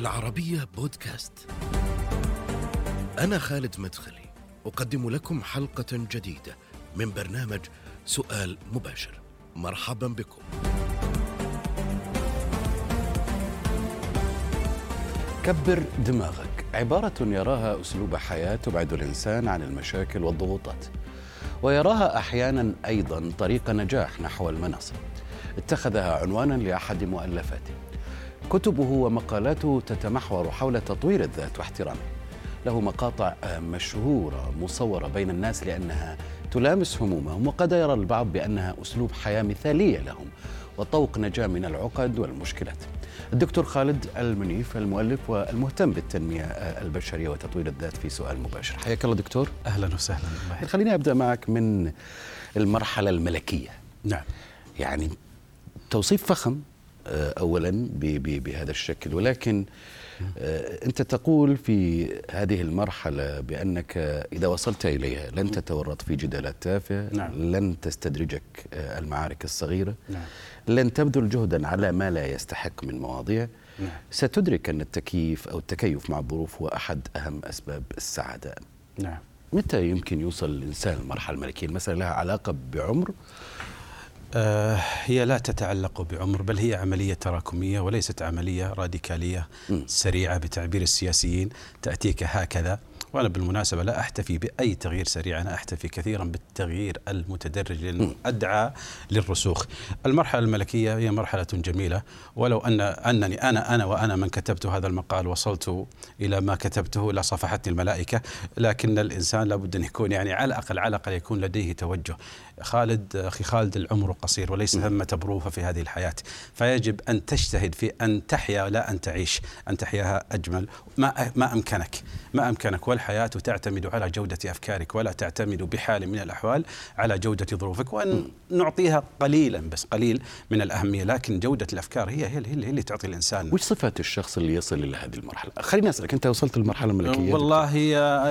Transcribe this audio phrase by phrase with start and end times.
[0.00, 1.32] العربية بودكاست.
[3.18, 4.32] أنا خالد مدخلي،
[4.66, 6.56] أقدم لكم حلقة جديدة
[6.96, 7.60] من برنامج
[8.06, 9.20] سؤال مباشر.
[9.56, 10.42] مرحبا بكم.
[15.44, 20.86] كبر دماغك عبارة يراها أسلوب حياة تبعد الإنسان عن المشاكل والضغوطات
[21.62, 24.96] ويراها أحيانا أيضا طريق نجاح نحو المناصب
[25.58, 27.89] اتخذها عنوانا لأحد مؤلفاته
[28.50, 32.00] كتبه ومقالاته تتمحور حول تطوير الذات واحترامه.
[32.66, 36.16] له مقاطع مشهورة مصورة بين الناس لأنها
[36.50, 40.26] تلامس همومهم وقد يرى البعض بأنها أسلوب حياة مثالية لهم
[40.78, 42.76] وطوق نجاة من العقد والمشكلات.
[43.32, 46.44] الدكتور خالد المنيف المؤلف والمهتم بالتنمية
[46.82, 48.78] البشرية وتطوير الذات في سؤال مباشر.
[48.78, 49.48] حياك الله دكتور.
[49.66, 50.24] أهلا وسهلا.
[50.66, 51.92] خليني أبدأ معك من
[52.56, 53.70] المرحلة الملكية.
[54.04, 54.24] نعم.
[54.78, 55.10] يعني
[55.90, 56.60] توصيف فخم
[57.06, 59.64] اولا بهذا الشكل ولكن
[60.86, 63.96] أنت تقول في هذه المرحلة بأنك
[64.32, 67.32] إذا وصلت إليها لن تتورط في جدالات تافهة نعم.
[67.34, 68.42] لن تستدرجك
[68.72, 70.22] المعارك الصغيرة نعم.
[70.68, 73.48] لن تبذل جهدا على ما لا يستحق من مواضيع
[73.78, 73.90] نعم.
[74.10, 78.54] ستدرك أن التكييف أو التكيف مع الظروف هو أحد أهم أسباب السعادة
[78.98, 79.18] نعم
[79.52, 83.14] متى يمكن يوصل الإنسان للمرحلة الملكية المسألة لها علاقة بعمر آه
[85.04, 89.48] هي لا تتعلق بعمر بل هي عملية تراكمية وليست عملية راديكالية.
[89.86, 91.48] سريعة بتعبير السياسيين
[91.82, 92.78] تأتيك هكذا
[93.12, 98.70] وأنا بالمناسبة لا أحتفي بأي تغيير سريع أنا أحتفي كثيرا بالتغيير المتدرج لأنه أدعى
[99.10, 99.64] للرسوخ.
[100.06, 102.02] المرحلة الملكية هي مرحلة جميلة
[102.36, 105.86] ولو أن أنني أنا أنا وأنا من كتبت هذا المقال وصلت
[106.20, 108.20] إلى ما كتبته لصفحتني الملائكة
[108.56, 112.16] لكن الإنسان لابد أن يكون يعني على الأقل على الأقل يكون لديه توجه.
[112.60, 116.14] خالد أخي خالد العمر قصير وليس ثمة بروفة في هذه الحياة.
[116.54, 122.02] فيجب أن تجتهد في أن تحيا لا أن تعيش أن تحياها أجمل ما ما أمكنك.
[122.34, 126.64] ما أمكنك والحياة تعتمد على جودة أفكارك ولا تعتمد بحال من الأحوال
[126.98, 131.04] على جودة ظروفك وأن نعطيها قليلا بس قليل من الأهمية.
[131.04, 134.78] لكن جودة الأفكار هي هي اللي, هي اللي تعطي الإنسان وش صفات الشخص اللي يصل
[134.78, 137.76] إلى هذه المرحلة؟ خليني أسألك أنت وصلت للمرحلة الملكية والله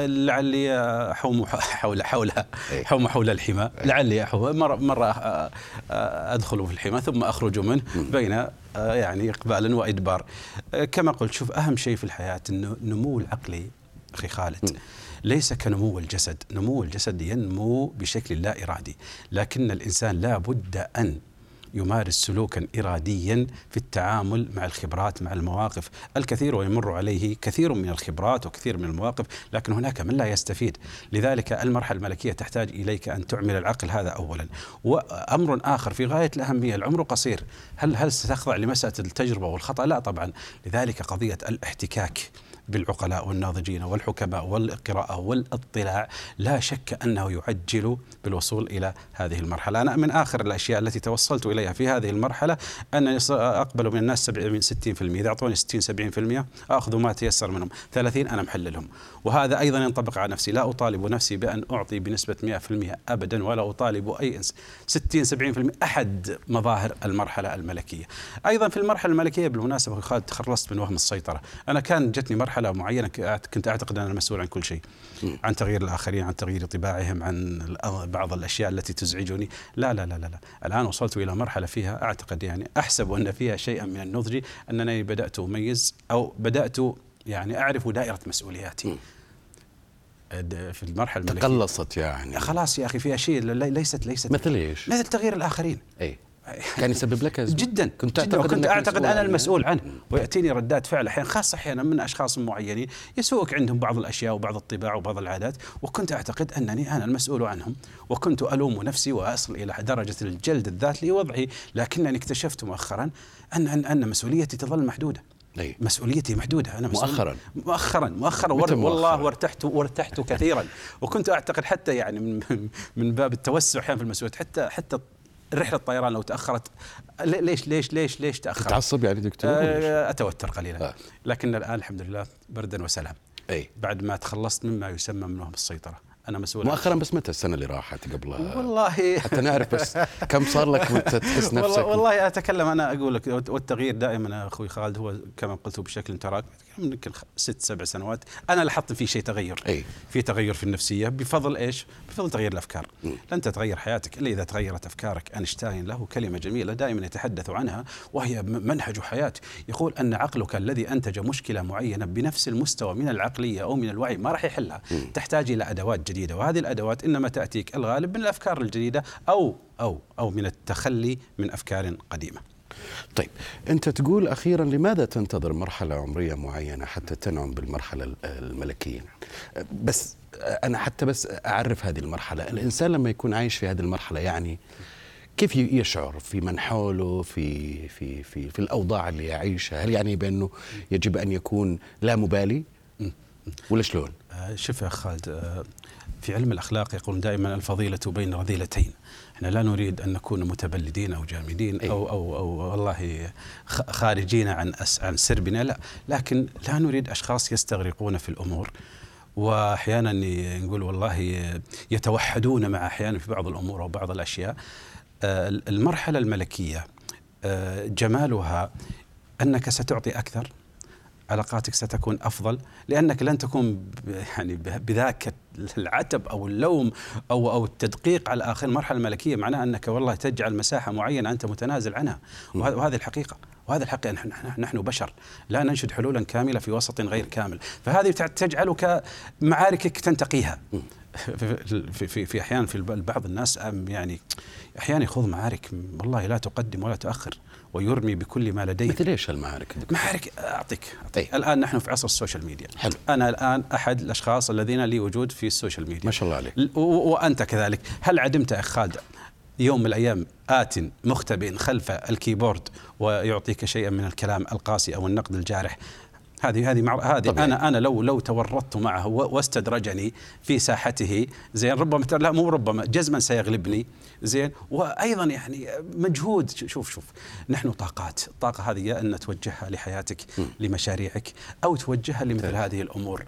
[0.05, 2.83] لعلي حوم حول حولها إيه.
[2.83, 3.69] حوم حول الحمى.
[3.85, 4.55] لعلي أحوم.
[4.55, 5.49] مرة, مرة
[6.33, 8.45] أدخل في الحمى ثم أخرج منه بين
[8.75, 10.25] يعني إقبالا وإدبار.
[10.91, 13.63] كما قلت شوف أهم شيء في الحياة أنه نمو العقلي
[14.13, 14.77] أخي خالد.
[15.23, 16.43] ليس كنمو الجسد.
[16.51, 18.97] نمو الجسد ينمو بشكل لا إرادي.
[19.31, 21.19] لكن الإنسان لا بد أن
[21.73, 28.45] يمارس سلوكا اراديا في التعامل مع الخبرات مع المواقف، الكثير ويمر عليه كثير من الخبرات
[28.45, 30.77] وكثير من المواقف، لكن هناك من لا يستفيد،
[31.11, 34.47] لذلك المرحلة الملكية تحتاج إليك أن تعمل العقل هذا اولا،
[34.83, 37.43] وأمر آخر في غاية الأهمية، العمر قصير،
[37.75, 40.31] هل هل ستخضع لمسألة التجربة والخطأ؟ لا طبعا،
[40.65, 42.31] لذلك قضية الاحتكاك.
[42.69, 46.09] بالعقلاء والناضجين والحكماء والقراءة والاطلاع.
[46.37, 49.81] لا شك أنه يعجل بالوصول إلى هذه المرحلة.
[49.81, 52.57] أنا من آخر الأشياء التي توصلت إليها في هذه المرحلة
[52.93, 57.69] أنني أقبل من الناس 70 60% إذا أعطوني 60 70% أخذ ما تيسر منهم.
[57.91, 58.89] 30 أنا محللهم.
[59.23, 60.51] وهذا أيضا ينطبق على نفسي.
[60.51, 64.53] لا أطالب نفسي بأن أعطي بنسبة 100% أبدا ولا أطالب أي إنس.
[64.87, 68.07] 60 70% أحد مظاهر المرحلة الملكية.
[68.45, 71.41] أيضا في المرحلة الملكية بالمناسبة خالد تخلصت من وهم السيطرة.
[71.69, 73.07] أنا كان جتني مرحلة مرحلة معينة
[73.53, 74.81] كنت أعتقد أن أنا مسؤول عن كل شيء.
[75.43, 77.59] عن تغيير الآخرين عن تغيير طباعهم عن
[78.11, 79.49] بعض الأشياء التي تزعجني.
[79.75, 80.39] لا لا لا لا, لا.
[80.65, 85.39] الآن وصلت إلى مرحلة فيها أعتقد يعني أحسب أن فيها شيئا من النضج أنني بدأت
[85.39, 86.77] أميز أو بدأت
[87.25, 88.97] يعني أعرف دائرة مسؤولياتي.
[90.49, 91.41] في المرحلة الملكية.
[91.41, 92.39] تقلصت يعني.
[92.39, 95.79] خلاص يا أخي فيها شيء ليست ليست مثل إيش؟ مثل تغيير الآخرين.
[96.01, 96.17] اي
[96.77, 97.57] كان يسبب لك أزمة.
[97.57, 99.21] جدا كنت جداً تعتقد كنت أنك أعتقد أنا.
[99.21, 104.33] المسؤول عنه ويأتيني ردات فعل أحيانا خاصة أحيانا من أشخاص معينين يسوق عندهم بعض الأشياء
[104.33, 107.75] وبعض الطباع وبعض العادات وكنت أعتقد أنني أنا المسؤول عنهم
[108.09, 113.09] وكنت ألوم نفسي وأصل إلى درجة الجلد الذات لوضعي لكنني اكتشفت مؤخرا
[113.55, 115.23] ان ان, أن مسؤوليتي تظل محدودة
[115.59, 115.75] أي.
[115.79, 117.35] مسؤوليتي محدودة أنا مسؤول مؤخراً.
[117.55, 120.65] مؤخرا مؤخرا ور- والله؟ وارتحت وارتحت كثيرا
[121.01, 122.39] وكنت أعتقد حتى يعني من
[122.95, 124.99] من باب التوسع أحيانا في المسؤوليات حتى حتى
[125.53, 126.67] رحلة الطيران لو تأخرت
[127.21, 130.93] لي- ليش ليش ليش ليش تأخرت؟ تتعصب يعني دكتور؟ آه، أتوتر قليلا آه.
[131.25, 133.15] لكن الآن الحمد لله بردا وسلام
[133.49, 137.55] أي بعد ما تخلصت مما يسمى من وهم السيطرة أنا مسؤول مؤخرا بس متى السنة
[137.55, 139.19] اللي راحت قبلها والله.
[139.19, 139.97] حتى نعرف بس
[140.29, 144.67] كم صار لك وأنت تحس نفسك؟ والله, والله أتكلم أنا أقول لك والتغيير دائما أخوي
[144.69, 146.45] خالد هو كما قلت بشكل تراك
[146.77, 149.63] يمكن ست سبع سنوات أنا لاحظت في شيء تغير.
[149.67, 149.83] أي.
[150.09, 152.87] في تغير في النفسية بفضل إيش؟ بفضل تغيير الأفكار.
[153.03, 153.09] م.
[153.31, 155.35] لن تتغير حياتك إلا إذا تغيرت أفكارك.
[155.35, 157.83] أينشتاين له كلمة جميلة دائما يتحدث عنها
[158.13, 159.33] وهي منهج حياة.
[159.69, 164.31] يقول أن عقلك الذي أنتج مشكلة معينة بنفس المستوى من العقلية أو من الوعي ما
[164.31, 164.81] راح يحلها.
[164.91, 164.95] م.
[165.13, 166.18] تحتاج إلى أدوات جديدة.
[166.27, 171.95] وهذه الأدوات إنما تأتيك الغالب من الأفكار الجديدة أو أو أو من التخلي من أفكار
[172.09, 172.41] قديمة.
[173.15, 173.29] طيب
[173.69, 179.05] أنت تقول أخيرا لماذا تنتظر مرحلة عمرية معينة حتى تنعم بالمرحلة الملكية؟
[179.83, 182.43] بس أنا حتى بس أعرف هذه المرحلة.
[182.43, 184.59] الإنسان لما يكون عايش في هذه المرحلة يعني
[185.37, 190.49] كيف يشعر؟ في من حوله؟ في في في في الأوضاع اللي يعيشها؟ هل يعني بأنه
[190.91, 192.63] يجب أن يكون لا مبالي؟
[193.69, 194.09] ولا شلون؟
[194.55, 195.25] شوف يا خالد
[196.21, 198.93] في علم الأخلاق يقول دائما الفضيلة بين رذيلتين.
[199.35, 203.31] إحنا لا نريد أن نكون متبلدين أو جامدين أو أو أو والله
[203.69, 205.79] خارجين عن عن سربنا لا.
[206.09, 208.71] لكن لا نريد أشخاص يستغرقون في الأمور.
[209.35, 210.13] واحيانا
[210.59, 211.17] نقول والله
[211.91, 214.55] يتوحدون مع أحيانا في بعض الأمور أو بعض الأشياء.
[215.23, 216.87] المرحلة الملكية
[217.85, 218.71] جمالها
[219.41, 220.49] أنك ستعطي أكثر.
[221.29, 223.91] علاقاتك ستكون أفضل لأنك لن تكون
[224.37, 225.33] يعني بذاك
[225.77, 226.91] العتب أو اللوم
[227.31, 231.95] أو أو التدقيق على الاخرين المرحله الملكية معناها أنك والله تجعل مساحة معينة أنت متنازل
[231.95, 232.19] عنها.
[232.55, 233.37] وهذه الحقيقة.
[233.67, 235.13] وهذا الحقيقة نحن نحن بشر.
[235.49, 237.59] لا ننشد حلولا كاملة في وسط غير كامل.
[237.85, 239.03] فهذه تجعلك
[239.41, 240.59] معاركك تنتقيها.
[241.37, 244.19] في في في أحيان في بعض الناس يعني
[244.79, 247.37] أحيانا يخوض معارك والله لا تقدم ولا تؤخر.
[247.73, 248.89] ويرمي بكل ما لديه.
[248.89, 251.35] مثل إيش المعارك؟ معارك أعطيك أعطيك.
[251.35, 252.67] الآن نحن في عصر ال social media.
[252.77, 252.93] حلو.
[253.09, 256.05] أنا الآن أحد الأشخاص الذين لي وجود في ال social media.
[256.05, 256.77] ما شاء الله عليك.
[256.77, 257.79] وأنت كذلك.
[258.01, 258.97] هل عدمت أخ خالد
[259.59, 262.69] يوم من الأيام آت مختبئ خلف ال keyboard
[262.99, 265.77] ويعطيك شيئا من الكلام القاسي أو النقد الجارح
[266.39, 272.05] هذه هذه مع هذه أنا أنا لو لو تورطت معه واستدرجني في ساحته زين ربما
[272.17, 273.85] لا مو ربما جزما سيغلبني
[274.21, 274.51] زين.
[274.71, 277.05] وأيضا يعني مجهود شوف شوف
[277.49, 278.27] نحن طاقات.
[278.27, 280.17] الطاقة هذه يا أن توجهها لحياتك
[280.59, 281.33] لمشاريعك
[281.63, 283.25] أو توجهها لمثل هذه الأمور.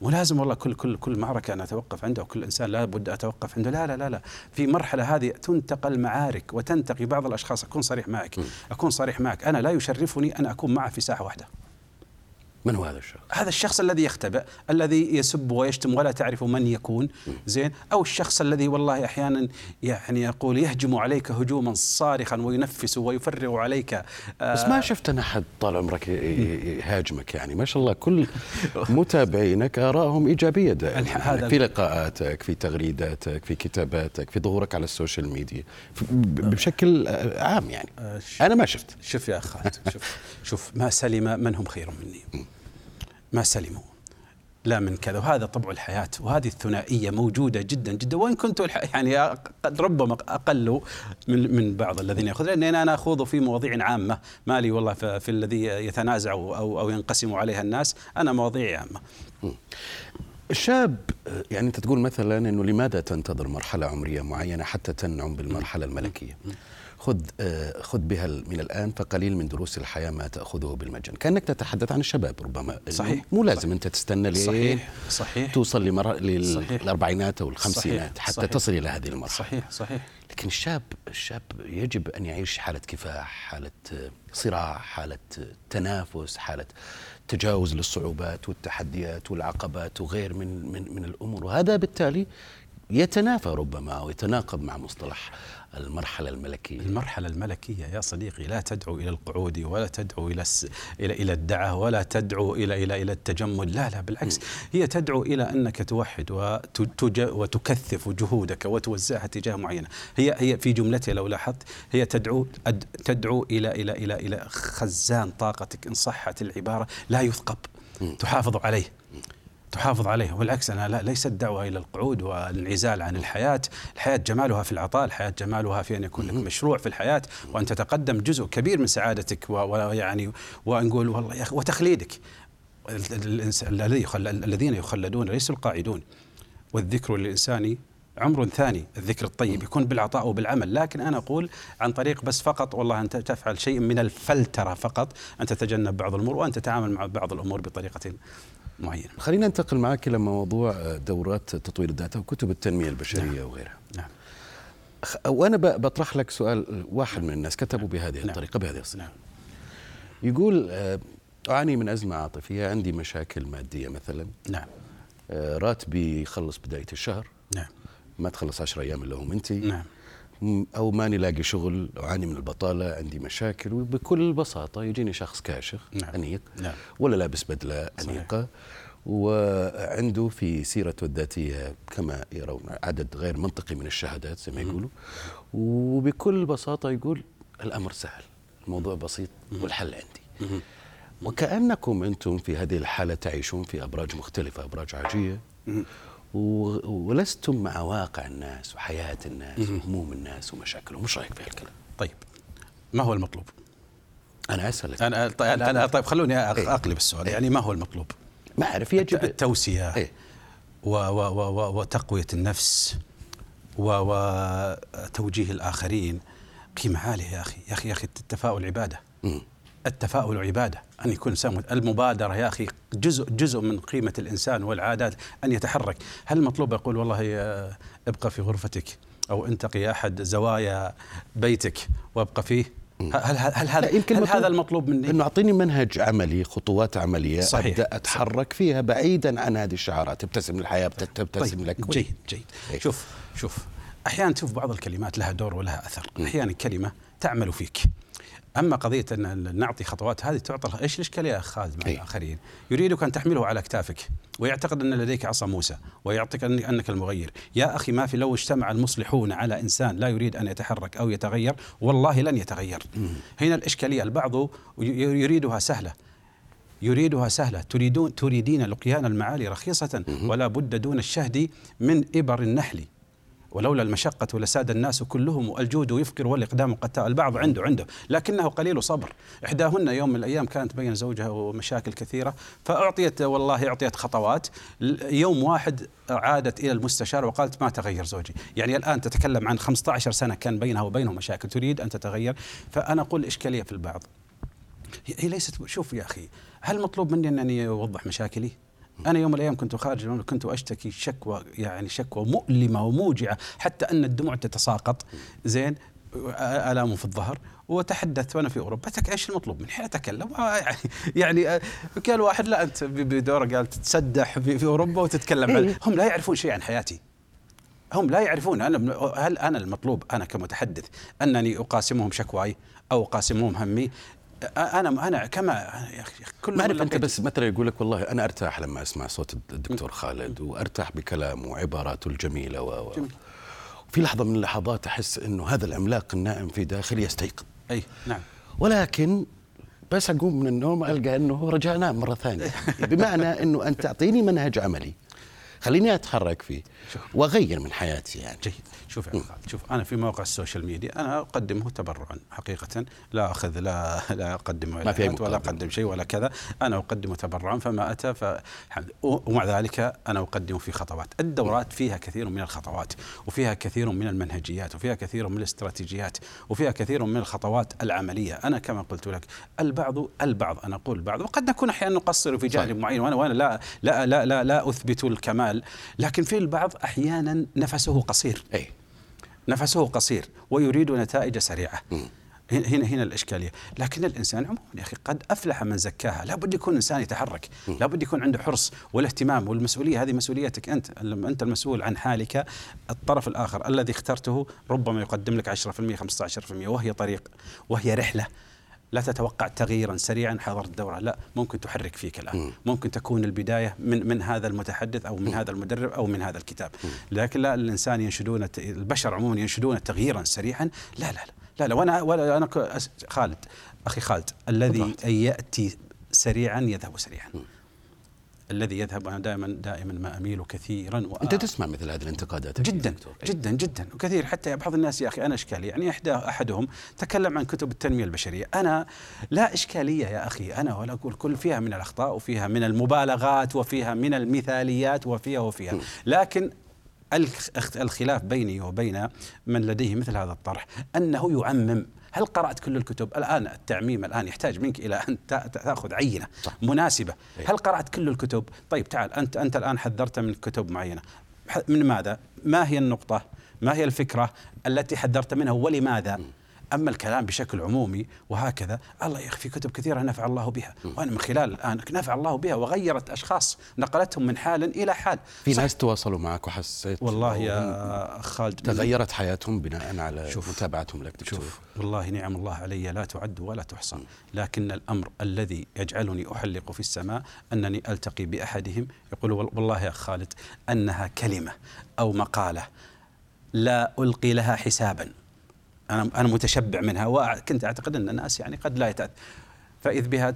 [0.00, 3.70] ولازم والله كل كل كل معركة أنا أتوقف عنده وكل إنسان لابد أتوقف عنده.
[3.70, 4.22] لا لا لا لا.
[4.52, 7.64] في مرحلة هذه تنتقل معارك وتنتقي بعض الأشخاص.
[7.64, 8.36] أكون صريح معك.
[8.70, 9.44] أكون صريح معك.
[9.44, 11.48] أنا لا يشرفني أن أكون معه في ساحة واحدة.
[12.64, 17.08] من هو هذا الشخص؟ هذا الشخص الذي يختبئ، الذي يسب ويشتم ولا تعرف من يكون،
[17.46, 19.48] زين؟ أو الشخص الذي والله أحيانا
[19.82, 23.94] يعني يقول يهجم عليك هجوما صارخا وينفس ويفرغ عليك
[24.40, 28.26] آه بس ما شفت أنا أحد طال عمرك يهاجمك يعني؟ ما شاء الله كل
[28.88, 31.08] متابعينك آرائهم إيجابية دائما.
[31.08, 35.62] يعني في لقاءاتك، في تغريداتك، في كتاباتك، في ظهورك على ال social media
[36.10, 37.88] بشكل عام يعني.
[38.40, 38.96] أنا ما شفت.
[39.02, 39.56] شوف يا اخ
[39.92, 42.31] شوف شوف ما سلم من هم خير مني.
[43.32, 43.82] ما سلموا.
[44.64, 45.18] لا من كذا.
[45.18, 46.08] وهذا طبع الحياة.
[46.20, 48.16] وهذه الثنائية موجودة جدا جدا.
[48.16, 48.60] وإن كنت
[48.94, 49.16] يعني
[49.64, 50.80] قد ربما أقل
[51.28, 54.18] من من بعض الذين يأخذ لأن أنا أخوض في مواضيع عامة.
[54.46, 57.94] ما لي والله في, في الذي يتنازع أو أو ينقسم عليها الناس.
[58.16, 59.00] أنا مواضيع عامة.
[60.50, 60.96] الشاب
[61.50, 66.36] يعني أنت تقول مثلا أنه لماذا تنتظر مرحلة عمرية معينة حتى تنعم بالمرحلة الملكية؟
[67.02, 67.20] خذ
[67.82, 71.16] خذ بها من الآن فقليل من دروس الحياة ما تأخذه بالمجان.
[71.16, 72.80] كأنك تتحدث عن الشباب ربما.
[72.90, 73.24] صحيح.
[73.32, 73.72] مو لازم صحيح.
[73.72, 74.88] أنت تستنى ليه صحيح.
[75.08, 75.52] صحيح.
[75.52, 76.14] توصل لمر...
[76.14, 79.46] للأربعينات أو الخمسينات حتى صحيح تصل إلى هذه المرحلة.
[79.46, 79.70] صحيح.
[79.70, 80.06] صحيح.
[80.30, 83.70] لكن الشاب الشاب يجب أن يعيش حالة كفاح حالة
[84.32, 85.18] صراع حالة
[85.70, 86.66] تنافس حالة
[87.28, 91.44] تجاوز للصعوبات والتحديات والعقبات وغير من من من الأمور.
[91.44, 92.26] وهذا بالتالي
[92.92, 95.32] يتنافى ربما أو يتناقض مع مصطلح
[95.76, 96.80] المرحلة الملكية.
[96.80, 100.66] المرحلة الملكية يا صديقي لا تدعو إلى القعود ولا تدعو إلى الس...
[101.00, 104.40] إلى إلى الدعة ولا تدعو إلى إلى إلى التجمد لا لا بالعكس.
[104.72, 107.20] هي تدعو إلى أنك توحد وتج...
[107.20, 109.88] وتكثف جهودك وتوزعها تجاه معينة.
[110.16, 112.84] هي هي في جملتها لو لاحظت هي تدعو أد...
[113.04, 117.58] تدعو إلى إلى إلى إلى خزان طاقتك إن صحت العبارة لا يثقب.
[118.18, 118.84] تحافظ عليه.
[119.72, 123.60] تحافظ عليه والعكس أنا لا ليست دعوة إلى القعود والانعزال عن الحياة.
[123.94, 128.18] الحياة جمالها في العطاء الحياة جمالها في أن يكون لك مشروع في الحياة وأن تتقدم
[128.18, 130.32] جزء كبير من سعادتك ويعني
[130.66, 132.20] ونقول والله يا أخي وتخليدك.
[133.68, 136.02] الذي الذين يخلدون ليسوا القاعدون.
[136.72, 137.76] والذكر للإنسان
[138.18, 140.74] عمر ثاني الذكر الطيب يكون بالعطاء وبالعمل.
[140.74, 141.50] لكن أنا أقول
[141.80, 146.36] عن طريق بس فقط والله أنت تفعل شيء من الفلترة فقط أن تتجنب بعض الأمور
[146.36, 148.12] وأن تتعامل مع بعض الأمور بطريقة
[148.80, 149.08] معينة.
[149.18, 153.48] خلينا ننتقل معك إلى موضوع دورات تطوير الذات وكتب التنمية البشرية نعم.
[153.50, 153.76] وغيرها.
[153.96, 154.08] نعم.
[155.04, 158.28] خ- وأنا بطرح لك سؤال واحد من الناس كتبوا بهذه نعم.
[158.28, 159.10] الطريقة بهذه الصيغه نعم.
[160.22, 161.00] يقول آه،
[161.50, 164.26] أعاني من أزمة عاطفية عندي مشاكل مادية مثلا.
[164.50, 164.66] نعم.
[165.30, 167.26] آه، راتبي يخلص بداية الشهر.
[167.54, 167.66] نعم.
[168.18, 169.84] ما تخلص 10 أيام إلا هم انت نعم.
[170.76, 176.14] أو ماني لاقي شغل أعاني من البطالة عندي مشاكل وبكل بساطة يجيني شخص كاشخ نعم.
[176.14, 176.74] أنيق نعم.
[176.98, 178.10] ولا لابس بدلة صحيح.
[178.10, 178.48] أنيقة
[179.06, 184.88] وعنده في سيرته الذاتيه كما يرون عدد غير منطقي من الشهادات زي ما يقولوا
[185.54, 187.22] وبكل بساطة يقول
[187.64, 188.22] الأمر سهل
[188.66, 189.30] الموضوع بسيط
[189.62, 190.62] والحل عندي
[191.22, 195.40] وكأنكم أنتم في هذه الحالة تعيشون في أبراج مختلفة أبراج عاجية
[196.34, 202.10] ولستم مع واقع الناس وحياة الناس وهموم الناس ومشاكلهم مش رأيك في هالكلام طيب
[202.92, 203.44] ما هو المطلوب؟
[204.50, 206.74] أنا أسألك أنا طيب, أنا طيب خلوني إيه.
[206.74, 208.06] أقلب السؤال يعني ما هو المطلوب؟
[208.58, 210.12] ما أعرف يجب التوسية إيه؟
[210.82, 212.96] و و و و وتقوية النفس
[213.78, 216.20] و وتوجيه الآخرين
[216.82, 219.40] قيمة عالية يا أخي يا أخي يا أخي التفاؤل عبادة مم.
[219.86, 225.52] التفاؤل عبادة أن يكون مت- المبادرة يا أخي جزء جزء من قيمة الإنسان والعادات أن
[225.52, 225.96] يتحرك.
[226.24, 227.18] هل المطلوب يقول والله
[228.08, 228.84] ابقى في غرفتك
[229.30, 230.94] أو انتقي أحد زوايا
[231.36, 231.78] بيتك
[232.14, 232.64] وابقى فيه؟
[233.14, 237.66] هل هل, هذا يمكن هل هذا المطلوب مني؟ إنه أعطيني منهج عملي خطوات عملية صحيح.
[237.66, 240.24] ابدا أتحرك فيها بعيدا عن هذه الشعارات.
[240.24, 242.44] ابتسم للحياة بت- تبتسم طيب لك جيد جيد.
[242.70, 242.78] إيه.
[242.80, 243.56] شوف شوف
[244.06, 246.06] أحيانا تشوف بعض الكلمات لها دور ولها أثر.
[246.24, 247.78] أحيانا كلمة تعمل فيك.
[248.56, 251.96] أما قضية أن نعطي خطوات هذه تعطى إيش الإشكالية يا اخ خالد مع إيه.
[251.96, 252.38] الآخرين؟
[252.70, 257.30] يريدك أن تحمله على اكتافك ويعتقد أن لديك عصا موسى ويعطيك أنك المغير.
[257.56, 261.54] يا أخي ما في لو اجتمع المصلحون على إنسان لا يريد أن يتحرك أو يتغير
[261.80, 262.82] والله لن يتغير.
[263.40, 265.92] هنا الإشكالية البعض يريدها سهلة.
[266.82, 267.62] يريدها سهلة.
[267.62, 272.84] تريدون تريدين لقيان المعالي رخيصة ولا بد دون الشهد من إبر النحل.
[273.52, 277.86] ولولا المشقة لساد الناس كلهم الجود يفقر والإقدام قتال البعض عنده عنده.
[278.10, 279.12] لكنه قليل صبر.
[279.44, 284.46] إحداهن يوم من الأيام كانت بين زوجها ومشاكل كثيرة فأعطيت والله أعطيت خطوات.
[285.10, 288.34] يوم واحد عادت إلى المستشار وقالت ما تغير زوجي.
[288.56, 292.36] يعني الآن تتكلم عن 15 سنة كان بينها وبينه مشاكل تريد أن تتغير.
[292.70, 294.02] فأنا أقول إشكالية في البعض.
[295.18, 296.28] هي ليست شوف يا أخي
[296.60, 298.50] هل مطلوب مني أنني أوضح مشاكلي؟
[299.06, 303.84] أنا يوم من الأيام كنت خارج المملكة كنت أشتكي شكوى يعني شكوى مؤلمة وموجعة حتى
[303.84, 305.04] أن الدموع تتساقط.
[305.44, 305.74] زين
[306.40, 308.90] الام في الظهر وتحدثت وأنا في أوروبا.
[308.90, 310.30] تك إيش المطلوب مني؟ حين أتكلم.
[311.16, 311.60] يعني يعني
[312.06, 315.56] قال واحد لا أنت بدوره قال تتسدح في, في أوروبا وتتكلم.
[315.56, 317.00] عن هم لا يعرفون شيء عن حياتي.
[317.94, 318.62] هم لا يعرفون.
[318.62, 320.84] أنا هل أنا المطلوب؟ أنا كمتحدث
[321.22, 322.56] أنني أقاسمهم شكواي
[322.92, 323.90] أو أقاسمهم همي.
[324.56, 325.52] أنا أنا كما
[325.96, 329.06] يا أخي كل ما اعرف أنت بس مثلا يقول لك والله أنا أرتاح لما أسمع
[329.06, 333.12] صوت الدكتور خالد وأرتاح بكلامه وعباراته الجميلة و و- جميل.
[333.92, 337.44] في لحظة من اللحظات أحس إنه هذا العملاق النائم في داخلي يستيقظ.
[337.70, 338.20] أي نعم.
[338.58, 339.26] ولكن
[339.92, 342.50] بس أقوم من النوم ألقى إنه رجع نام مرة ثانية.
[342.90, 344.94] بمعنى إنه انت تعطيني منهج عملي.
[345.62, 346.62] خليني أتحرك فيه
[347.14, 348.38] وأغير من حياتي يعني.
[348.42, 348.54] جيد.
[348.88, 352.84] شوف يا خالد شوف أنا في موقع ال social media أنا أقدمه تبرعا حقيقة.
[353.12, 355.36] لا أخذ لا لا أقدم ما في ولا.
[355.36, 356.30] أقدم شيء ولا كذا.
[356.62, 358.24] أنا أقدمه تبرعا فما أتى ف
[359.02, 361.08] ومع ذلك أنا اقدم في خطوات.
[361.20, 362.92] الدورات فيها كثير من الخطوات
[363.26, 366.16] وفيها كثير من المنهجيات وفيها كثير من الاستراتيجيات
[366.48, 368.34] وفيها كثير من الخطوات العملية.
[368.34, 369.26] أنا كما قلت لك
[369.60, 372.76] البعض البعض أنا أقول البعض وقد نكون أحيانا نقصر في جانب.
[372.76, 375.51] معين وأنا وأنا لا لا لا لا, لا أثبت الكمال
[375.98, 378.44] لكن في البعض أحيانا نفسه قصير.
[378.54, 378.68] أي.
[379.48, 381.82] نفسه قصير ويريد نتائج سريعة.
[382.52, 387.00] هنا هنا الإشكالية، لكن الإنسان عموما يا أخي قد أفلح من زكاها، لابد يكون إنسان
[387.00, 387.48] يتحرك،
[387.80, 390.02] لابد يكون عنده حرص والاهتمام والمسؤولية.
[390.02, 392.46] هذه مسؤوليتك أنت، لما أنت المسؤول عن حالك،
[392.90, 397.28] الطرف الآخر الذي اخترته ربما يقدم لك 10% 15% وهي طريق
[397.68, 398.26] وهي رحلة.
[398.92, 402.52] لا تتوقع تغييرا سريعا حضر الدوره لا ممكن تحرك فيك الآن.
[402.66, 406.70] ممكن تكون البداية من من هذا المتحدث أو من هذا المدرب أو من هذا الكتاب.
[407.10, 410.70] لكن لا الإنسان ينشدون البشر عموما ينشدون تغييرا سريعا.
[410.98, 411.74] لا لا لا لا, لا.
[411.74, 412.48] وأنا ولا أنا
[413.08, 413.38] خالد
[413.86, 414.94] أخي خالد الذي.
[415.04, 415.78] يأتي
[416.12, 417.30] سريعا يذهب سريعا.
[418.52, 422.94] الذي يذهب أنا دائما دائما ما أميل كثيرا وأ- أنت تسمع مثل هذه الانتقادات جدا.
[423.24, 423.86] جدا جدا.
[423.94, 426.68] وكثير حتى بعض الناس يا أخي أنا اشكالي يعني إحدى أحدهم
[426.98, 428.44] تكلم عن كتب التنمية البشرية.
[428.54, 428.86] أنا
[429.30, 430.52] لا إشكالية يا أخي.
[430.52, 435.78] أنا ولا أقول كل فيها من الأخطاء وفيها من المبالغات وفيها من المثاليات وفيها وفيها.
[436.06, 436.50] لكن
[437.12, 439.08] الخ- الخلاف بيني وبين
[439.46, 440.66] من لديه مثل هذا الطرح
[440.96, 446.26] أنه يعمم هل قرأت كل الكتب؟ الآن التعميم الآن يحتاج منك إلى أن تأخذ عينة
[446.62, 447.14] مناسبة.
[447.38, 447.50] إيه.
[447.50, 451.02] هل قرأت كل الكتب؟ طيب تعال أنت أنت الآن حذرت من كتب معينة.
[451.68, 453.24] من ماذا؟ ما هي النقطة؟
[453.62, 454.32] ما هي الفكرة
[454.66, 456.20] التي حذرت منها؟ ولماذا؟
[456.72, 460.74] أما الكلام بشكل عمومي وهكذا الله يا أخي في كتب كثيرة نفع الله بها.
[460.84, 465.18] وأنا من خلال الآن نفع الله بها وغيرت أشخاص نقلتهم من حال إلى حال.
[465.44, 471.16] في ناس تواصلوا معك وحسيت والله يا خالد تغيرت حياتهم بناء على شوف متابعتهم لك
[471.16, 471.40] دكتور.
[471.40, 473.96] شوف والله نعم الله علي لا تعد ولا تحصى.
[474.34, 480.32] لكن الأمر الذي يجعلني أحلق في السماء أنني ألتقي بأحدهم يقول والله يا خالد
[480.68, 481.52] أنها كلمة
[481.98, 482.66] أو مقالة
[483.52, 485.12] لا ألقي لها حسابا.
[485.92, 489.12] أنا أنا متشبع منها وكنت أعتقد أن الناس يعني قد لا يتاثر
[489.80, 490.34] فإذ بها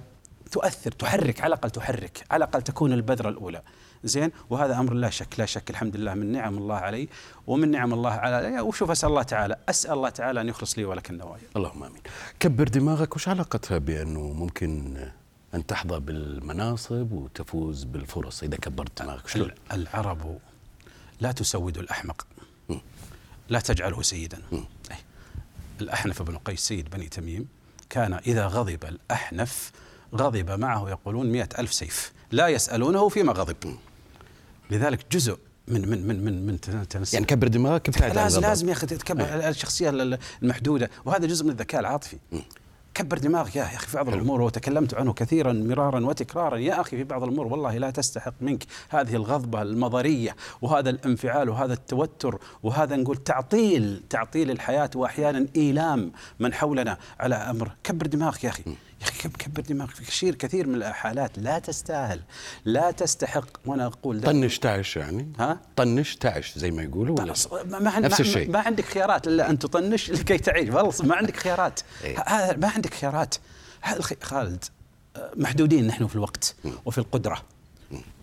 [0.51, 3.61] تؤثر تحرك على الأقل تحرك على الأقل تكون البذرة الأولى.
[4.03, 7.09] زين؟ وهذا أمر لا شك لا شك الحمد لله من نعم الله علي
[7.47, 11.09] ومن نعم الله على وشوف أسأل الله تعالى أسأل الله تعالى أن يخلص لي ولك
[11.09, 11.43] النوايا.
[11.55, 12.01] اللهم آمين.
[12.39, 14.97] كبر دماغك وش علاقتها بأنه ممكن
[15.53, 20.37] أن تحظى بالمناصب وتفوز بالفرص؟ إذا كبرت دماغك شلون؟ العرب
[21.19, 22.27] لا تسود الأحمق
[23.49, 24.41] لا تجعله سيدا.
[25.81, 27.47] الأحنف بن قيس سيد بني تميم
[27.89, 29.71] كان إذا غضب الأحنف
[30.15, 33.77] غضب معه يقولون مئة ألف سيف لا يسألونه فيما غضب.
[34.71, 38.87] لذلك جزء من من من من من تنسى يعني كبر دماغك لازم لازم يا أخي
[38.87, 39.89] تكبر الشخصية
[40.43, 42.17] المحدودة وهذا جزء من الذكاء العاطفي.
[42.97, 46.57] كبر دماغك يا أخي في بعض الأمور وتكلمت عنه كثيرا مرارا وتكرارا.
[46.57, 51.73] يا أخي في بعض الأمور والله لا تستحق منك هذه الغضبة المضرية وهذا الانفعال وهذا
[51.73, 57.71] التوتر وهذا نقول تعطيل تعطيل الحياة واحيانا إيلام من حولنا على أمر.
[57.83, 58.63] كبر دماغك يا أخي.
[59.01, 61.39] يا أخي كبر دماغك في كثير كثير من الحالات.
[61.39, 62.21] لا تستاهل.
[62.65, 63.47] لا تستحق.
[63.65, 67.33] وأنا أقول طنش تعش يعني؟ ها؟ طنش تعش زي ما يقولوا ولا
[67.65, 68.51] ما نفس الشيء.
[68.51, 70.69] ما عندك خيارات إلا أن تطنش لكي تعيش.
[70.69, 71.79] والله ما عندك خيارات.
[72.03, 72.23] إيه.
[72.27, 73.35] هذا ما عندك خيارات.
[74.21, 74.63] خالد
[75.35, 77.41] محدودين نحن في الوقت وفي القدرة.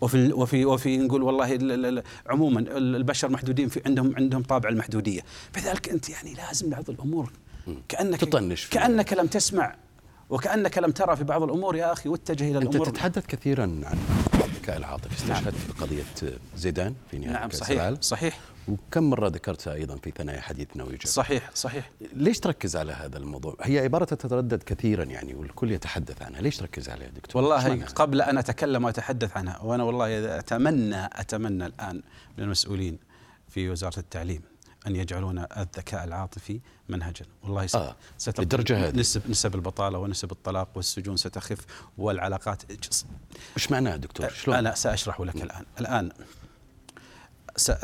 [0.00, 5.20] وفي وفي وفي نقول والله عموما البشر محدودين في عندهم عندهم طابع المحدودية.
[5.52, 7.32] فذلك أنت يعني لازم بعض الأمور
[7.88, 9.76] كانك تطنش كأنك لم تسمع
[10.34, 13.98] وكأنك لم ترى في بعض الأمور يا أخي واتجه إلى الأمور أنت تتحدث كثيرا عن
[14.44, 15.36] الذكاء العاطفي نعم.
[15.36, 15.78] استشهدت نعم.
[15.78, 18.38] بقضية زيدان في نهاية نعم صحيح صحيح
[18.68, 23.56] وكم مرة ذكرتها أيضا في ثنايا حديثنا ويجب صحيح صحيح ليش تركز على هذا الموضوع؟
[23.62, 28.38] هي عبارة تتردد كثيرا يعني والكل يتحدث عنها، ليش تركز عليها دكتور؟ والله قبل أن
[28.38, 32.02] أتكلم وأتحدث عنها وأنا والله أتمنى أتمنى الآن
[32.38, 32.98] من المسؤولين
[33.48, 34.40] في وزارة التعليم
[34.86, 37.26] أن يجعلون الذكاء العاطفي منهجا.
[37.42, 37.96] والله آه.
[38.38, 38.96] للدرجة هذه.
[38.96, 41.58] نسب نسب البطالة ونسب الطلاق والسجون ستخف
[41.98, 42.62] والعلاقات
[43.56, 45.64] إيش معناه دكتور؟ شلون؟ أنا سأشرح لك الآن.
[45.80, 46.10] الآن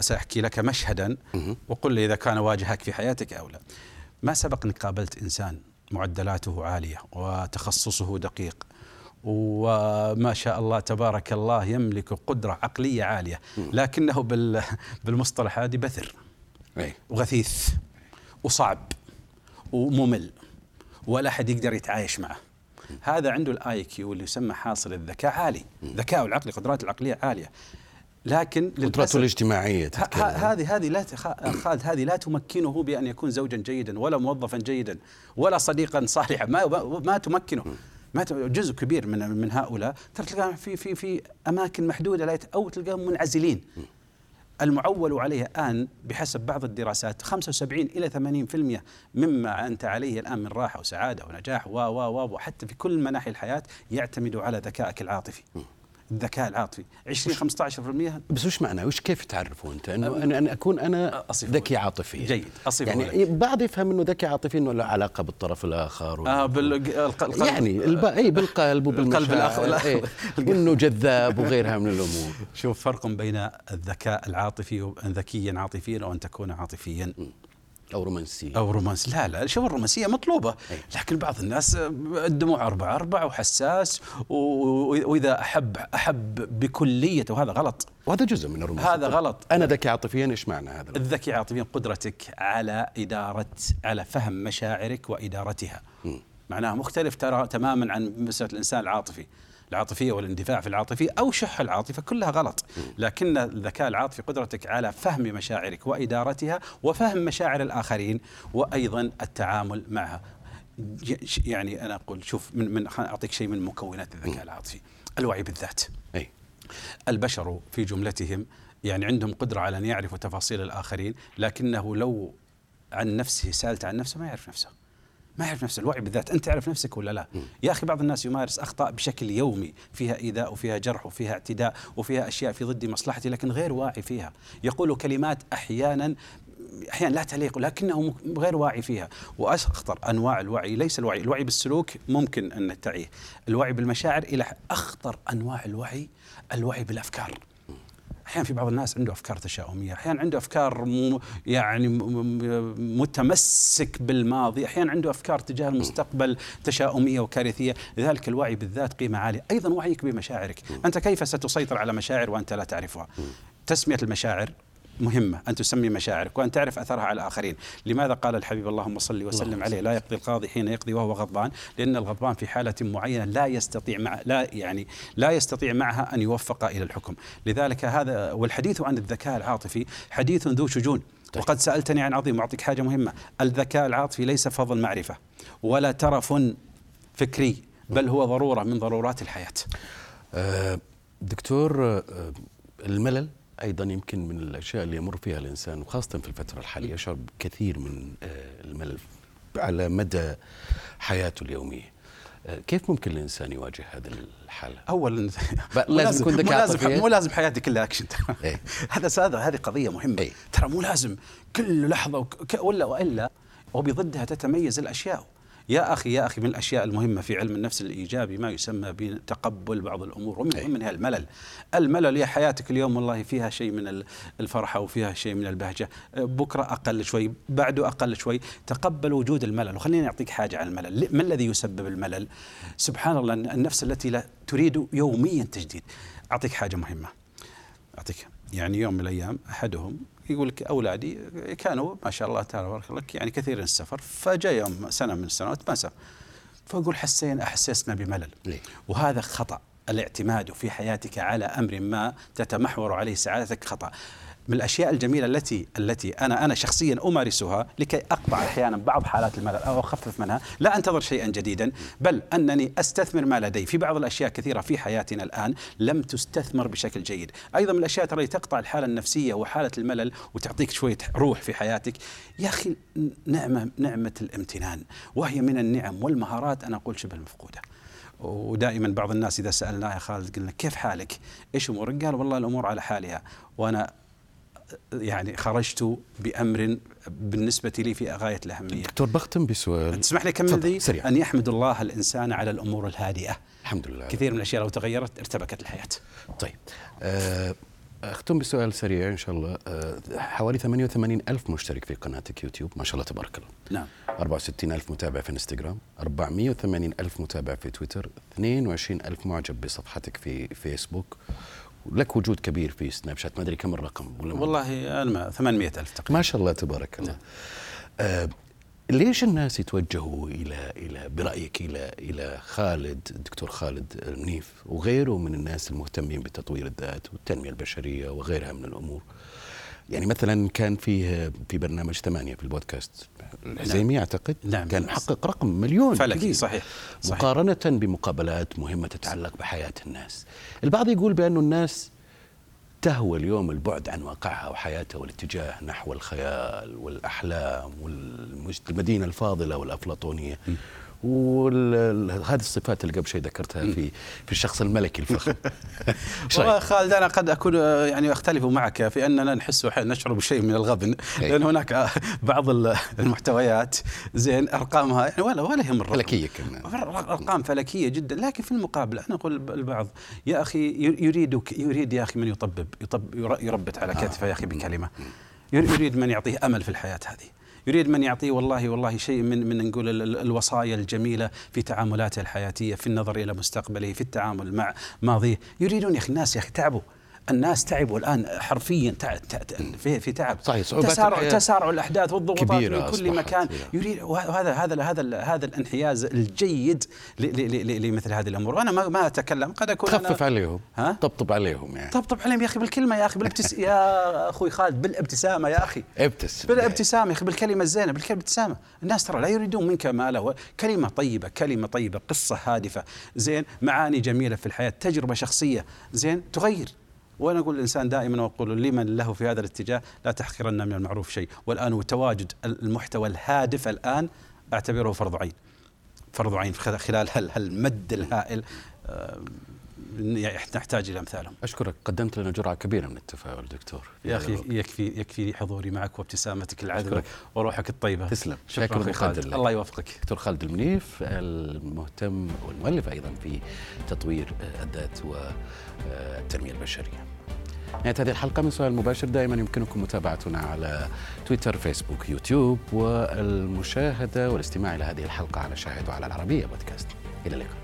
[0.01, 1.17] سأحكي لك مشهدا
[1.69, 3.61] وقل لي إذا كان واجهك في حياتك أو لا.
[4.23, 5.61] ما سبق أنك قابلت إنسان
[5.91, 8.67] معدلاته عالية وتخصصه دقيق
[9.25, 14.23] وما شاء الله تبارك الله يملك قدرة عقلية عالية لكنه
[15.05, 16.15] بالمصطلح هذه بثر.
[16.85, 16.95] أي.
[17.11, 17.69] وغثيث
[18.43, 18.93] وصعب
[19.73, 20.31] وممل
[21.07, 22.37] ولا أحد يقدر يتعايش معه.
[23.01, 25.65] هذا عنده ال IQ اللي يسمى حاصل الذكاء عالي.
[25.85, 27.51] ذكاء العقلي قدراته العقلية عالية.
[28.25, 31.05] لكن قدراته الاجتماعية هذه هذه لا
[31.53, 34.99] خالد هذه لا تمكنه بأن يكون زوجا جيدا ولا موظفا جيدا
[35.37, 36.47] ولا صديقا صالحا.
[36.47, 36.67] ما
[37.05, 37.65] ما تمكنه.
[38.15, 43.07] ما جزء كبير من من هؤلاء ترى تلقاهم في في في أماكن محدودة أو تلقاهم
[43.07, 43.61] منعزلين.
[44.63, 48.11] المعول عليه الآن بحسب بعض الدراسات 75 إلى
[48.79, 48.81] 80%
[49.15, 53.31] مما أنت عليه الآن من راحة وسعادة ونجاح و و و وحتى في كل مناحي
[53.31, 55.43] الحياة يعتمد على ذكائك العاطفي.
[56.11, 56.85] الذكاء العاطفي.
[57.07, 57.51] 20
[58.21, 62.27] 15% بس وش معنى؟ وش كيف تعرفه أنت؟ إنه أن, أن أكون أنا ذكي عاطفيا.
[62.27, 62.49] جيد.
[62.67, 67.85] أصفه يعني بعض يفهم إنه ذكي عاطفي إنه له علاقة بالطرف الآخر آه بالقلب يعني
[67.85, 68.05] الب...
[68.05, 69.85] اي بالقلب وبالقلب الآخر.
[69.85, 70.03] إيه
[70.39, 72.33] وإنه جذاب وغيرها من الأمور.
[72.55, 77.13] شوف فرق بين الذكاء العاطفي ذكيا عاطفيا أو أن تكون عاطفيا.
[77.95, 78.57] أو رومانسية.
[78.57, 79.09] أو رومانس.
[79.09, 80.55] لا لا شوف الرومانسية مطلوبة.
[80.71, 80.79] أي.
[80.97, 81.75] لكن بعض الناس
[82.15, 87.89] الدموع أربعة أربعة وحساس وإذا أحب أحب بكليته وهذا غلط.
[88.07, 88.95] وهذا جزء من الرومانسية.
[88.95, 89.47] هذا غلط.
[89.53, 93.47] أنا ذكي عاطفيا إيش معنى هذا؟ الذكي عاطفيا قدرتك على إدارة
[93.85, 95.83] على فهم مشاعرك وإدارتها.
[96.05, 96.17] م.
[96.51, 99.27] معناه مختلف ترى تماما عن مسألة الإنسان العاطفي.
[99.73, 102.65] العاطفية والاندفاع في العاطفية أو شح العاطفة كلها غلط.
[102.99, 108.21] لكن الذكاء العاطفي قدرتك على فهم مشاعرك وإدارتها وفهم مشاعر الآخرين
[108.55, 110.23] وأيضا التعامل معها.
[111.45, 114.81] يعني أنا أقول شوف من من أعطيك شيء من مكونات الذكاء العاطفي.
[115.19, 115.83] الوعي بالذات.
[116.15, 116.31] أي.
[117.09, 118.47] البشر في جملتهم
[118.85, 122.35] يعني عندهم قدرة على أن يعرفوا تفاصيل الآخرين لكنه لو
[122.93, 124.69] عن نفسه سألت عن نفسه ما يعرف نفسه.
[125.41, 126.31] ما يعرف نفسه الوعي بالذات.
[126.31, 127.27] أنت تعرف نفسك ولا لا؟
[127.63, 132.29] يا أخي بعض الناس يمارس أخطاء بشكل يومي فيها إيذاء وفيها جرح وفيها اعتداء وفيها
[132.29, 134.33] أشياء في ضد مصلحتي لكن غير واعي فيها.
[134.65, 136.15] يقول كلمات أحيانا
[136.93, 139.09] أحيانا لا تليق لكنه غير واعي فيها.
[139.39, 143.11] وأخطر أنواع الوعي ليس الوعي الوعي بالسلوك ممكن أن تعيه
[143.49, 146.09] الوعي بالمشاعر إلى أخطر أنواع الوعي
[146.53, 147.39] الوعي بالأفكار.
[148.31, 151.89] أحيانا في بعض الناس عنده أفكار تشاؤمية أحيانا عنده أفكار م يعني
[152.79, 157.75] متمسك بالماضي أحيانا عنده أفكار تجاه المستقبل تشاؤمية وكارثية.
[157.97, 159.45] لذلك الوعي بالذات قيمة عالية.
[159.51, 160.63] أيضا وعيك بمشاعرك.
[160.85, 163.09] أنت كيف ستسيطر على مشاعر وأنت لا تعرفها؟
[163.67, 164.51] تسمية المشاعر
[165.01, 167.57] مهمة أن تسمي مشاعرك وأن تعرف أثرها على الآخرين.
[167.87, 171.97] لماذا قال الحبيب اللهم صل وسلم عليه لا يقضي القاضي حين يقضي وهو غضبان لأن
[171.97, 176.83] الغضبان في حالة معينة لا يستطيع مع لا يعني لا يستطيع معها أن يوفق إلى
[176.83, 177.15] الحكم.
[177.47, 181.03] لذلك هذا والحديث عن الذكاء العاطفي حديث ذو شجون.
[181.33, 181.43] طيب.
[181.43, 183.13] وقد سألتني عن عظيم أعطيك حاجة مهمة.
[183.41, 185.17] الذكاء العاطفي ليس فضل معرفة
[185.63, 186.35] ولا ترف
[187.15, 189.53] فكري بل هو ضرورة من ضرورات الحياة.
[190.35, 190.81] أه
[191.21, 192.33] دكتور أه
[192.87, 193.29] الملل
[193.63, 198.15] أيضا يمكن من الأشياء اللي يمر فيها الإنسان وخاصة في الفترة الحالية يشعر بكثير من
[198.65, 198.99] الملل
[199.57, 200.35] على مدى
[200.99, 201.93] حياته اليومية
[202.67, 204.11] كيف ممكن الإنسان يواجه هذه
[204.45, 205.31] الحالة؟ اولا
[205.89, 208.05] لازم يكون ذكاء مو لازم مو لازم حياتي كلها اكشن؟
[208.91, 211.17] هذا هذا هذه قضية مهمة إيه؟ ترى مو لازم
[211.57, 213.31] كل لحظة وك ولا وإلا
[213.75, 215.27] وبضدها تتميز الأشياء
[215.71, 220.03] يا أخي يا أخي من الأشياء المهمة في علم النفس الإيجابي ما يسمى بتقبل بعض
[220.03, 221.27] الأمور ومن منها الملل.
[221.75, 224.03] الملل يا حياتك اليوم والله فيها شيء من
[224.41, 230.07] الفرحة وفيها شيء من البهجة، بكرة أقل شوي، بعده أقل شوي، تقبل وجود الملل وخليني
[230.07, 232.29] أعطيك حاجة عن الملل، ما الذي يسبب الملل؟
[232.77, 235.83] سبحان الله النفس التي لا تريد يوميا تجديد.
[236.33, 237.09] أعطيك حاجة مهمة.
[237.99, 239.97] أعطيك يعني يوم من الأيام أحدهم
[240.31, 241.19] يقول لك أولادي
[241.59, 245.69] كانوا ما شاء الله تعالى بارك لك يعني كثير السفر فجاء يوم سنة من السنوات
[245.69, 245.95] ما سافر.
[246.67, 248.31] فأقول حسينا أحسسنا بملل.
[248.45, 253.91] ليه؟ وهذا خطأ الاعتماد في حياتك على أمر ما تتمحور عليه سعادتك خطأ.
[254.51, 259.57] من الأشياء الجميلة التي التي أنا أنا شخصيا أمارسها لكي أقطع أحيانا بعض حالات الملل
[259.57, 264.31] أو أخفف منها، لا أنتظر شيئا جديدا، بل أنني أستثمر ما لدي في بعض الأشياء
[264.31, 269.35] كثيرة في حياتنا الآن لم تستثمر بشكل جيد، أيضا من الأشياء ترى تقطع الحالة النفسية
[269.35, 271.95] وحالة الملل وتعطيك شوية روح في حياتك،
[272.39, 272.77] يا أخي
[273.27, 274.83] نعمه نعمة الامتنان
[275.15, 277.61] وهي من النعم والمهارات أنا أقول شبه مفقوده.
[278.21, 281.19] ودائما بعض الناس إذا سألناه يا خالد قلنا كيف حالك؟
[281.55, 283.23] إيش أمورك؟ قال والله الأمور على حالها
[283.59, 283.93] وأنا
[284.93, 288.83] يعني خرجت بأمر بالنسبة لي في غاية الأهمية.
[288.83, 293.37] دكتور بختم بسؤال تسمح لي كمل ذي؟ أن يحمد الله الإنسان على الأمور الهادئة.
[293.63, 294.07] الحمد لله.
[294.07, 295.89] كثير من الأشياء لو تغيرت ارتبكت الحياة.
[296.41, 296.55] طيب.
[297.03, 297.55] أه
[298.05, 302.85] أختم بسؤال سريع إن شاء الله أه حوالي 88 ألف مشترك في قناتك يوتيوب ما
[302.85, 308.11] شاء الله تبارك الله نعم 64 ألف متابع في إنستغرام 480 ألف متابع في تويتر
[308.33, 311.17] 22 ألف معجب بصفحتك في فيسبوك
[311.93, 313.37] لك وجود كبير في سناب شات.
[313.37, 316.13] ما أدري كم الرقم ولا والله أنا 800 ألف تقريبا.
[316.13, 317.17] ما شاء الله تبارك الله.
[318.01, 318.29] آه
[318.91, 325.71] ليش الناس يتوجهوا إلى إلى برأيك إلى إلى خالد الدكتور خالد منيف وغيره من الناس
[325.71, 329.03] المهتمين بتطوير الذات والتنمية البشرية وغيرها من الأمور؟
[329.89, 333.09] يعني مثلا كان فيه في برنامج ثمانية في البودكاست.
[333.47, 334.01] الحزيمي نعم.
[334.01, 334.69] أعتقد نعم.
[334.69, 336.65] كان محقق رقم مليون فلكي صحيح,
[337.01, 337.19] صحيح.
[337.19, 340.27] مقارنة بمقابلات مهمة تتعلق بحياة الناس.
[340.65, 341.91] البعض يقول بأنه الناس
[342.83, 350.39] تهوى اليوم البعد عن واقعها وحياتها والاتجاه نحو الخيال والأحلام والمدينة الفاضلة والأفلاطونية.
[350.49, 350.53] م.
[351.05, 353.91] وهذه الصفات اللي قبل شيء ذكرتها في
[354.27, 355.35] في الشخص الملكي الفخم.
[356.61, 361.43] خالد أنا قد أكون يعني أختلف معك في أننا نحس نشعر بشيء من الغبن لأن
[361.43, 361.91] هناك
[362.23, 362.51] بعض
[362.99, 363.77] المحتويات
[364.15, 365.95] زين أرقامها يعني ولا ولا يهم الرقم.
[365.95, 366.63] فلكية كمان.
[366.95, 368.17] أرقام فلكية جدا.
[368.17, 369.89] لكن في المقابل أنا أقول البعض
[370.27, 374.89] يا أخي يريد يريد يا أخي من يطبب يطب يربت على كتفه يا أخي بكلمة.
[375.53, 377.40] يريد من يعطيه أمل في الحياة هذه.
[377.71, 382.87] يريد من يعطيه والله والله شيء من من نقول الوصايا الجميلة في تعاملاته الحياتية في
[382.87, 385.39] النظر إلى مستقبله في التعامل مع ماضيه.
[385.61, 386.81] يريدون يا أخي الناس يا أخي تعبوا.
[387.31, 388.95] الناس تعبوا الان حرفيا
[389.79, 390.39] في في تعب.
[390.43, 393.49] صحيح تسارع تسارع الأحداث والضغوطات من كل مكان.
[393.73, 396.85] يريد وهذا هذا هذا هذا الانحياز الجيد
[397.19, 398.55] لمثل هذه الأمور.
[398.55, 399.53] وأنا ما ما أتكلم.
[399.53, 400.61] قد أكون خفف عليهم.
[400.77, 401.91] ها؟ طبطب عليهم يعني.
[401.91, 405.83] طبطب عليهم يا أخي بالكلمة يا أخي بالابتس يا أخوي خالد بالابتسامة يا أخي.
[405.99, 411.29] ابتسم بالابتسامة يا أخي بالكلمة الزينة بالابتسامه الناس ترى لا يريدون منك ماله كلمة طيبة
[411.29, 412.85] كلمة طيبة قصة هادفة.
[413.17, 415.65] زين معاني جميلة في الحياة تجربة شخصية.
[415.93, 416.69] زين تغير.
[417.21, 421.29] وأنا أقول الإنسان دائما وأقول لمن له في هذا الاتجاه؟ لا تحقرن من المعروف شيء.
[421.47, 424.09] والآن تواجد المحتوى الهادف الآن
[424.53, 425.33] أعتبره فرض عين.
[426.13, 428.43] فرض عين خلال هالمد الهائل.
[430.55, 431.35] نحتاج إلى أمثالهم.
[431.43, 433.89] أشكرك قدمت لنا جرعة كبيرة من التفاؤل دكتور.
[434.05, 437.03] يا أخي يكفي يكفي حضوري معك وابتسامتك العذبة
[437.35, 438.09] وروحك الطيبة.
[438.09, 438.37] تسلم.
[438.49, 439.89] شكرا خالد الله يوفقك.
[440.03, 443.41] دكتور خالد المنيف المهتم والمؤلف أيضا في
[443.89, 447.05] تطوير الذات والتنميه البشرية.
[447.85, 450.89] نهاية هذه الحلقة من سؤال مباشر دائما يمكنكم متابعتنا على
[451.27, 456.89] تويتر فيسبوك يوتيوب والمشاهدة والاستماع إلى هذه الحلقة على شاهد وعلى العربية بودكاست
[457.27, 457.57] إلى اللقاء